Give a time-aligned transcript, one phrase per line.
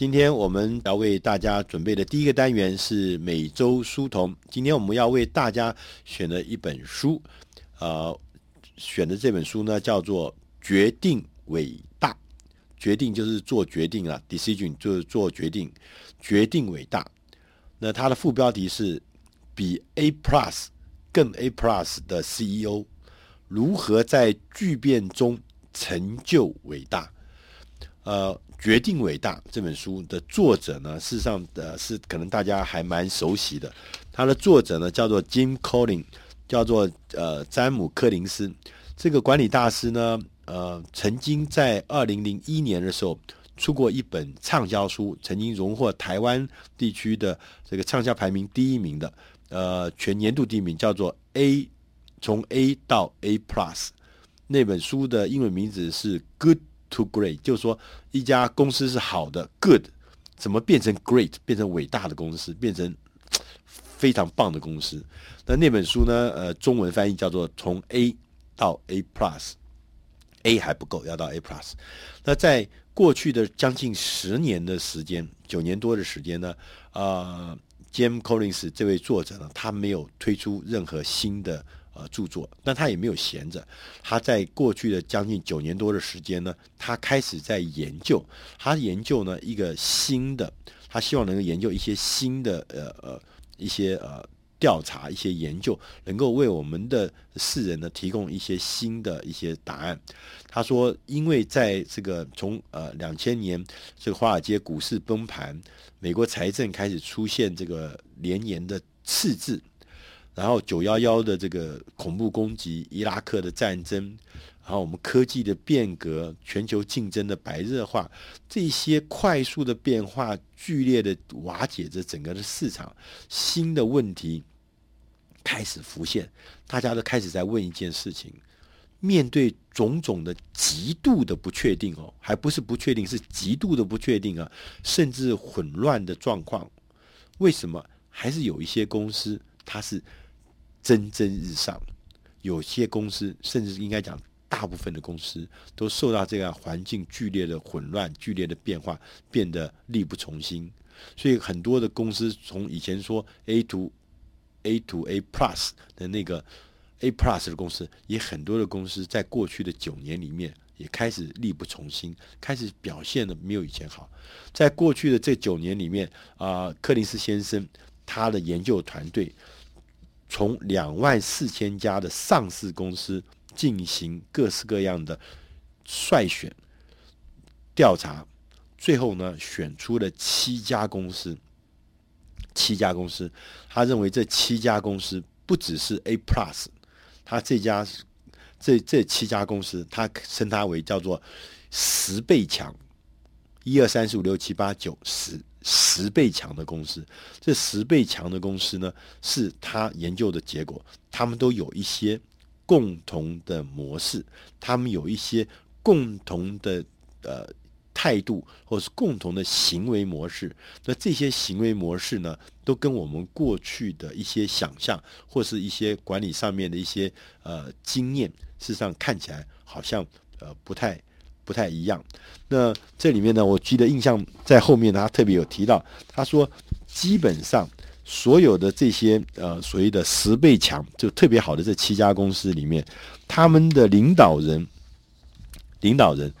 [0.00, 4.34] 今天我们要为大家准备的第一个单元是每周书童。
[4.48, 5.76] 今天我们要为大家
[6.06, 7.20] 选的一本书，
[7.80, 8.18] 呃，
[8.78, 10.32] 选的这本书呢叫做
[10.66, 12.14] 《决定伟大》。
[12.78, 15.70] 决定就是做决定啊，decision 就是做决定，
[16.18, 17.06] 决定伟大。
[17.78, 19.02] 那它的副标题是
[19.54, 20.68] 比 A Plus
[21.12, 22.86] 更 A Plus 的 CEO
[23.48, 25.38] 如何在巨变中
[25.74, 27.12] 成就伟大。
[28.04, 28.40] 呃。
[28.60, 33.72] 决定伟大这本书的作者呢，事实上的是可能大家还蛮熟悉的。
[34.12, 36.04] 他的作者呢叫做 Jim Collins，
[36.46, 38.52] 叫做呃詹姆柯林斯。
[38.94, 43.18] 这个管理大师呢，呃，曾经在二零零一年的时候
[43.56, 46.46] 出过一本畅销书，曾经荣获台湾
[46.76, 49.10] 地区的这个畅销排名第一名的，
[49.48, 51.66] 呃，全年度第一名，叫做 A
[52.20, 53.88] 从 A 到 A Plus。
[54.46, 56.58] 那本书的英文名字是 Good。
[56.90, 57.78] Too great，就是说
[58.10, 59.86] 一家公司是好的，good，
[60.36, 62.94] 怎么变成 great，变成伟大的公司，变成
[63.70, 65.02] 非常棒的公司？
[65.46, 66.30] 那那本书呢？
[66.34, 68.14] 呃，中文翻译叫做《从 A
[68.56, 69.38] 到 A Plus》
[70.42, 71.72] ，A 还不够，要到 A Plus。
[72.24, 76.54] 那在过去的将近十年的时间，九年多的时间呢，
[76.92, 77.58] 呃
[77.92, 81.64] ，Jim Collins 这位作者呢，他没有推出任何新的。
[81.92, 83.66] 呃，著作，但他也没有闲着。
[84.02, 88.24] 他在过去的将近九年多的时间呢，他开始在研究。
[88.58, 90.52] 他研究呢一个新的，
[90.88, 93.20] 他希望能够研究一些新的呃呃
[93.56, 94.24] 一些呃
[94.60, 100.00] 调查、一些研究，能够为我们的世人呢提供一些新的一些答案。
[100.48, 103.62] 他说，因为在这个从呃两千年
[103.98, 105.60] 这个华尔街股市崩盘，
[105.98, 109.60] 美国财政开始出现这个连年的赤字。
[110.34, 114.16] 然后九幺幺的这个恐怖攻击，伊拉克的战争，
[114.62, 118.10] 然后我们科技的变革，全球竞争的白热化，
[118.48, 122.94] 这些快速的变化，剧烈的瓦解着整个的市场，
[123.28, 124.42] 新的问题
[125.44, 126.30] 开始浮现，
[126.66, 128.32] 大家都开始在问一件事情：
[129.00, 134.50] 面对种种的极度的不确定哦，还不是不确定，是极度的不确定啊，
[134.84, 136.70] 甚至混乱的状况，
[137.38, 140.02] 为什么还是有一些公司它是？
[140.82, 141.80] 蒸蒸日上，
[142.42, 144.18] 有些公司甚至应该讲，
[144.48, 145.46] 大部分的公司
[145.76, 148.98] 都受到这样环境剧烈的混乱、剧烈的变化，
[149.30, 150.70] 变得力不从心。
[151.16, 153.92] 所以很多的公司从以前说 A to
[154.62, 156.44] A to A Plus 的那个
[157.00, 164.10] A Plus 的公司，也很多的公司在过去的九年里面也开始力不从心，开始表现的没有以前好。
[164.52, 167.66] 在过去的这九年里面啊、柯林斯先生
[168.04, 169.32] 他的研究团队。
[170.30, 173.22] 从两万四千家的上市公司
[173.56, 175.18] 进行各式各样的
[175.84, 176.54] 筛选
[177.74, 178.24] 调查，
[178.78, 181.36] 最后呢，选出了七家公司。
[182.54, 183.30] 七家公司，
[183.68, 186.66] 他认为这七家公司不只是 A Plus，
[187.24, 187.86] 他这家
[188.58, 191.20] 这这七家公司，他称它为叫做
[191.70, 192.74] 十倍强。
[193.64, 195.40] 一二三四五六七八九十。
[195.90, 197.04] 十倍强的公司，
[197.40, 200.80] 这十倍强的公司呢，是他研究的结果。
[201.10, 202.20] 他们都有一些
[202.64, 204.24] 共同的模式，
[204.60, 205.46] 他们有一些
[205.82, 206.84] 共同的
[207.22, 207.44] 呃
[207.92, 210.54] 态度，或是共同的行为模式。
[210.84, 217.12] 那这些行为模式呢，都跟我们过去的一些想象，或是一些管理上面的一些
[217.42, 218.30] 呃经验，
[218.60, 220.06] 事实上看起来好像
[220.38, 221.02] 呃不太。
[221.50, 222.00] 不太一样。
[222.46, 226.48] 那这里面呢，我记得印象在后面，他特别有提到，他说
[226.86, 227.68] 基本上
[228.04, 232.84] 所有的这些呃所谓的十倍强就特别好的这七家公司里面，
[233.26, 234.64] 他们的领导人
[235.80, 236.32] 领导人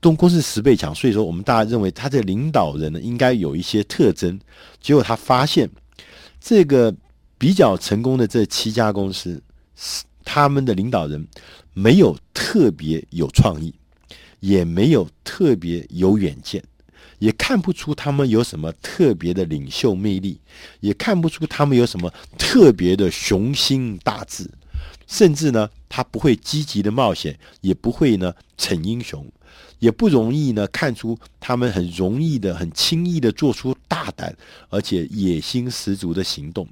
[0.00, 4.40] 都公司十倍强，所以说我们大家认为他这领导人呢应该有一些特征。
[4.80, 5.70] 结果他发现
[6.40, 6.92] 这个
[7.38, 9.40] 比较成功的这七家公司，
[10.24, 11.24] 他们的领导人
[11.72, 13.72] 没有特别有创意。
[14.44, 16.62] 也没有特别有远见，
[17.18, 20.38] 也看不出他们有什么特别的领袖魅力，
[20.80, 24.46] 也看不出他们有什么特别的雄心大志，
[25.06, 29.26] 甚至呢，他不会积极的冒险，也不会呢逞英雄，
[29.78, 34.36] 也不容易呢看出他们很容易的、很轻易的做出大胆
[34.68, 36.68] 而且野心十足的行动。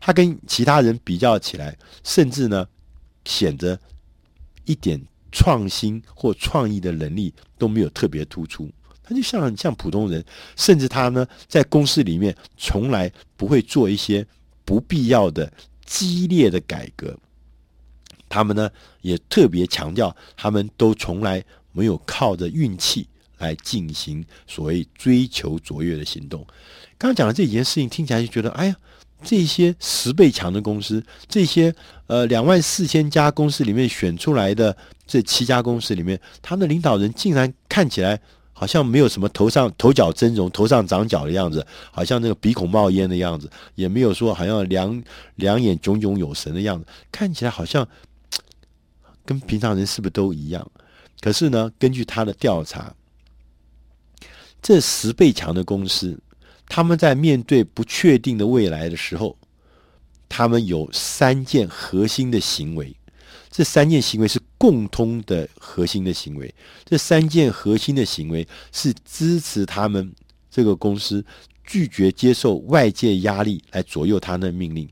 [0.00, 2.66] 他跟其他人比较起来，甚至呢
[3.26, 3.78] 显得
[4.64, 4.98] 一点。
[5.32, 8.70] 创新或创意的能力都没有特别突出，
[9.02, 10.24] 他就像很像普通人，
[10.56, 14.24] 甚至他呢在公司里面从来不会做一些
[14.64, 15.52] 不必要的
[15.84, 17.18] 激烈的改革。
[18.28, 18.70] 他们呢
[19.00, 21.42] 也特别强调，他们都从来
[21.72, 23.08] 没有靠着运气
[23.38, 26.46] 来进行所谓追求卓越的行动。
[26.96, 28.76] 刚刚讲的这几件事情听起来就觉得，哎呀，
[29.22, 31.74] 这些十倍强的公司，这些
[32.06, 34.76] 呃两万四千家公司里面选出来的
[35.06, 38.20] 这七家公司里面，他们的领导人竟然看起来。
[38.54, 45.02] 好像没有什么头上头角峥嵘、头上长角的样子，好像那个鼻孔冒烟的样子，也没有说好像两
[45.34, 47.88] 两眼炯炯有神的样子，看起来好像
[49.24, 50.64] 跟平常人是不是都一样？
[51.20, 52.94] 可是呢，根据他的调查，
[54.60, 56.16] 这十倍强的公司，
[56.74, 59.36] 他们在面对不确定的未来的时候，
[60.26, 62.96] 他们有三件核心的行为。
[63.50, 66.54] 这三件行为是共通的核心的行为。
[66.86, 70.10] 这三件核心的行为是支持他们
[70.50, 71.22] 这个公司
[71.62, 74.88] 拒绝接受外界压力来左右他的命令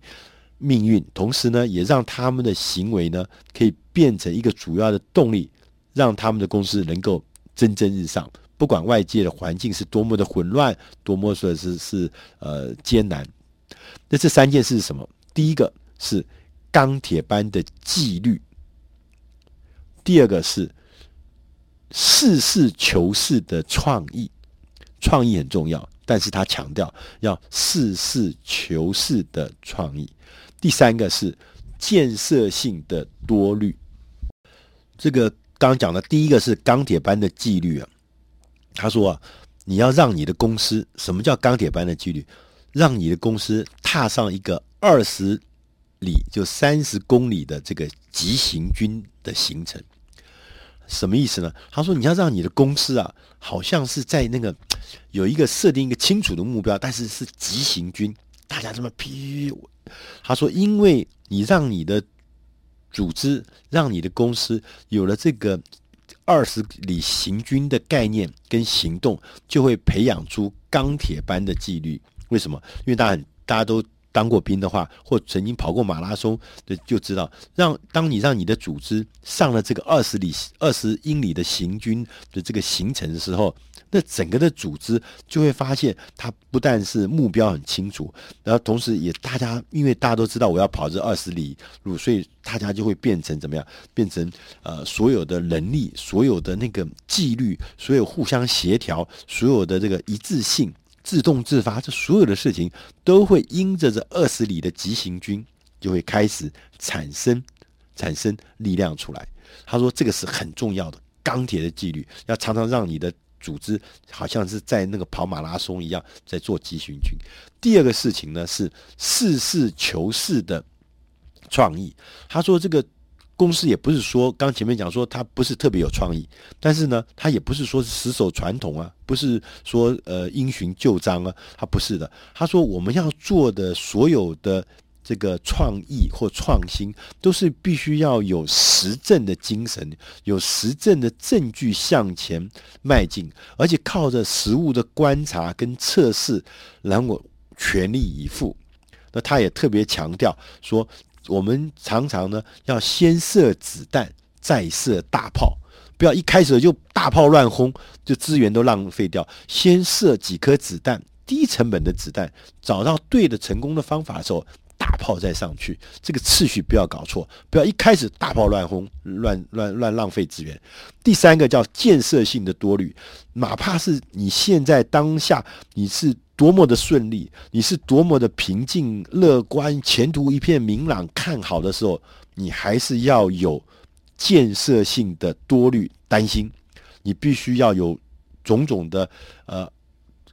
[0.58, 3.24] 命运，同时呢，也让他们的行为呢
[3.56, 5.48] 可以变成一个主要的动力，
[5.94, 7.24] 让他们的公司能够
[7.56, 8.30] 蒸蒸日上。
[8.60, 13.26] 不管外界的环境是多么的混乱，多么说是是呃艰难。
[14.06, 15.08] 那这三件事是什么？
[15.32, 16.22] 第一个是
[16.70, 18.38] 钢铁般的纪律。
[20.04, 20.70] 第二个是
[21.90, 24.30] 实事求是的创意，
[25.00, 30.06] 创意很重要，但是他强调要实事求是的创意。
[30.60, 31.34] 第三个是
[31.78, 33.74] 建设性的多虑。
[34.98, 37.88] 这个刚刚讲的第一个是钢铁般的纪律啊，
[38.74, 39.20] 他说啊，
[39.64, 42.26] 你要让你的公司，什么叫钢铁般的纪律？
[42.72, 45.40] 让你的公司踏上一个二十
[45.98, 49.82] 里就三十公里的这个急行军的行程。
[50.86, 51.52] 什么意思呢？
[51.70, 54.54] 他说：“你要让你的公司啊，好像是在那个
[55.12, 58.12] 有一个设定一个清楚的目标，但是是急行军，
[58.48, 59.52] 大家这么批。”
[60.22, 62.02] 他说：“因为你让你的
[62.90, 65.60] 组织，让你的公司有了这个
[66.30, 72.00] 二十里行军的概念跟行动，就会培养出钢铁般的纪律。
[72.28, 72.62] 为什么？
[72.86, 73.82] 因为大家大家都。”
[74.12, 83.54] 当过兵的话，或曾经跑过马拉松的，就知道，让当你让你的组织上了这个二十里、二十英里的行军的这个行程的时候，
[83.90, 88.12] 那整个的组织就会发现，它不但是目标很清楚，
[88.42, 93.66] 然后同时也大家因为大家都知道我要跑这二十里路，所以大家就会变成怎么样？
[93.94, 94.30] 变成
[94.62, 100.72] 呃，所有的能力、所有的那个纪律、所有互相协调、所有的这个一致性。
[101.02, 102.70] 自动自发，这所有的事情
[103.02, 105.44] 都会因着这二十里的急行军，
[105.80, 107.42] 就会开始产生
[107.96, 109.26] 产生力量出来。
[109.66, 113.80] 他说，这个是很重要的钢铁的纪律，要常常让你的组织
[114.10, 117.12] 好像是在那个跑马拉松一样，在做急行军。
[117.60, 120.64] 第二个事情呢，是实事求是的
[121.48, 121.94] 创意。
[122.28, 122.84] 他说这个。
[123.40, 126.28] 公司也不是说，刚前面讲说他不是特别有创意，
[126.60, 132.10] 但是呢，他也不是说是死守传统啊，不是说呃因循旧章啊，他不是的。
[132.34, 134.62] 他说我们要做的所有的
[135.02, 136.92] 这个创意或创新，
[137.22, 139.90] 都是必须要有实证的精神，
[140.24, 142.46] 有实证的证据向前
[142.82, 146.44] 迈进，而且靠着实物的观察跟测试，
[146.82, 147.24] 然后
[147.56, 148.54] 全力以赴。
[149.12, 150.86] 那他也特别强调说。
[151.28, 155.56] 我们常常呢，要先射子弹，再射大炮，
[155.98, 157.72] 不要一开始就大炮乱轰，
[158.04, 159.26] 就资源都浪费掉。
[159.46, 162.32] 先射几颗子弹，低成本的子弹，
[162.62, 164.44] 找到对的成功的方法的时候，
[165.00, 165.76] 炮再上去。
[166.00, 170.60] 这个次序不要搞错，不要一开始大炮乱轰，乱乱乱浪费资源。
[171.02, 172.94] 第三个叫建设性的多虑，
[173.32, 176.14] 哪怕是你现在当下你是。
[176.40, 182.00] 多么的顺利，你是多么的平静、乐观，前途一片明朗、看好的时候，
[182.34, 183.62] 你还是要有
[184.16, 186.50] 建设性的多虑、担心。
[187.02, 187.94] 你必须要有
[188.42, 189.06] 种种的
[189.44, 189.70] 呃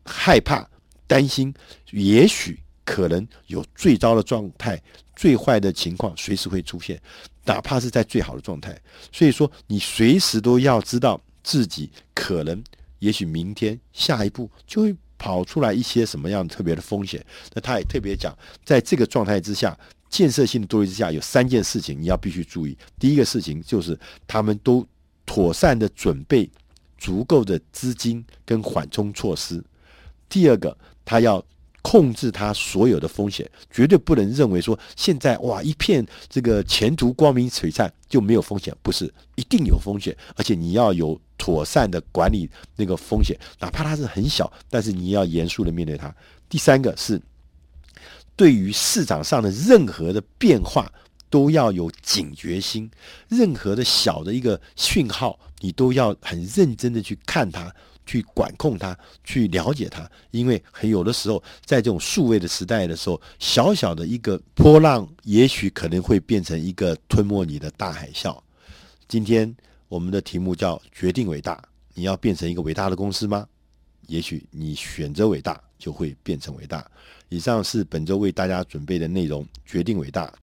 [0.06, 0.66] 害怕、
[1.08, 1.54] 担心，
[1.92, 2.58] 也许
[2.88, 4.82] 可能有最糟的状态、
[5.14, 6.98] 最坏的情况随时会出现，
[7.44, 8.80] 哪怕是在最好的状态。
[9.12, 12.64] 所以说，你随时都要知道自己可能，
[13.00, 14.96] 也许明天、下一步就会。
[15.20, 17.26] 跑出来一些什么样特别的风险？
[17.56, 18.32] 那他也特别讲，
[18.64, 19.76] 在这个状态之下，
[20.12, 22.78] 建设性的多虑之下，有三件事情你要必须注意。
[23.00, 24.86] 第一个事情就是他们都
[25.26, 26.48] 妥善的准备
[27.00, 29.60] 足够的资金跟缓冲措施。
[30.30, 31.44] 第二个，他要
[31.82, 41.20] 控制它所有的风险，绝对不能认为说现在哇一片这个前途光明璀璨就没有风险，不是，一定有风险，而且你要有。
[41.40, 46.14] 妥善的管理那个风险，哪怕它是很小，但是你要严肃的面对它。
[46.50, 47.22] 第三个是，
[48.36, 50.92] 对于市场上的任何的变化
[51.30, 52.90] 都要有警觉心，
[53.30, 57.74] 任何的小的一个讯号，你都要很认真的去看它，
[58.08, 60.10] 去管控它，去了解它。
[60.32, 68.36] 因为很有的时候，在这种数位的时代的时候，小小的一个波浪，也许可能会变成一个吞没你的大海啸。
[69.08, 69.56] 今天
[69.88, 71.62] 我们的题目叫“决定伟大”，
[71.94, 73.48] 你要变成一个伟大的公司吗？
[74.08, 76.90] 也许你选择伟大，就会变成伟大。
[77.30, 80.34] 以上是本周为大家准备的内容，决定伟大，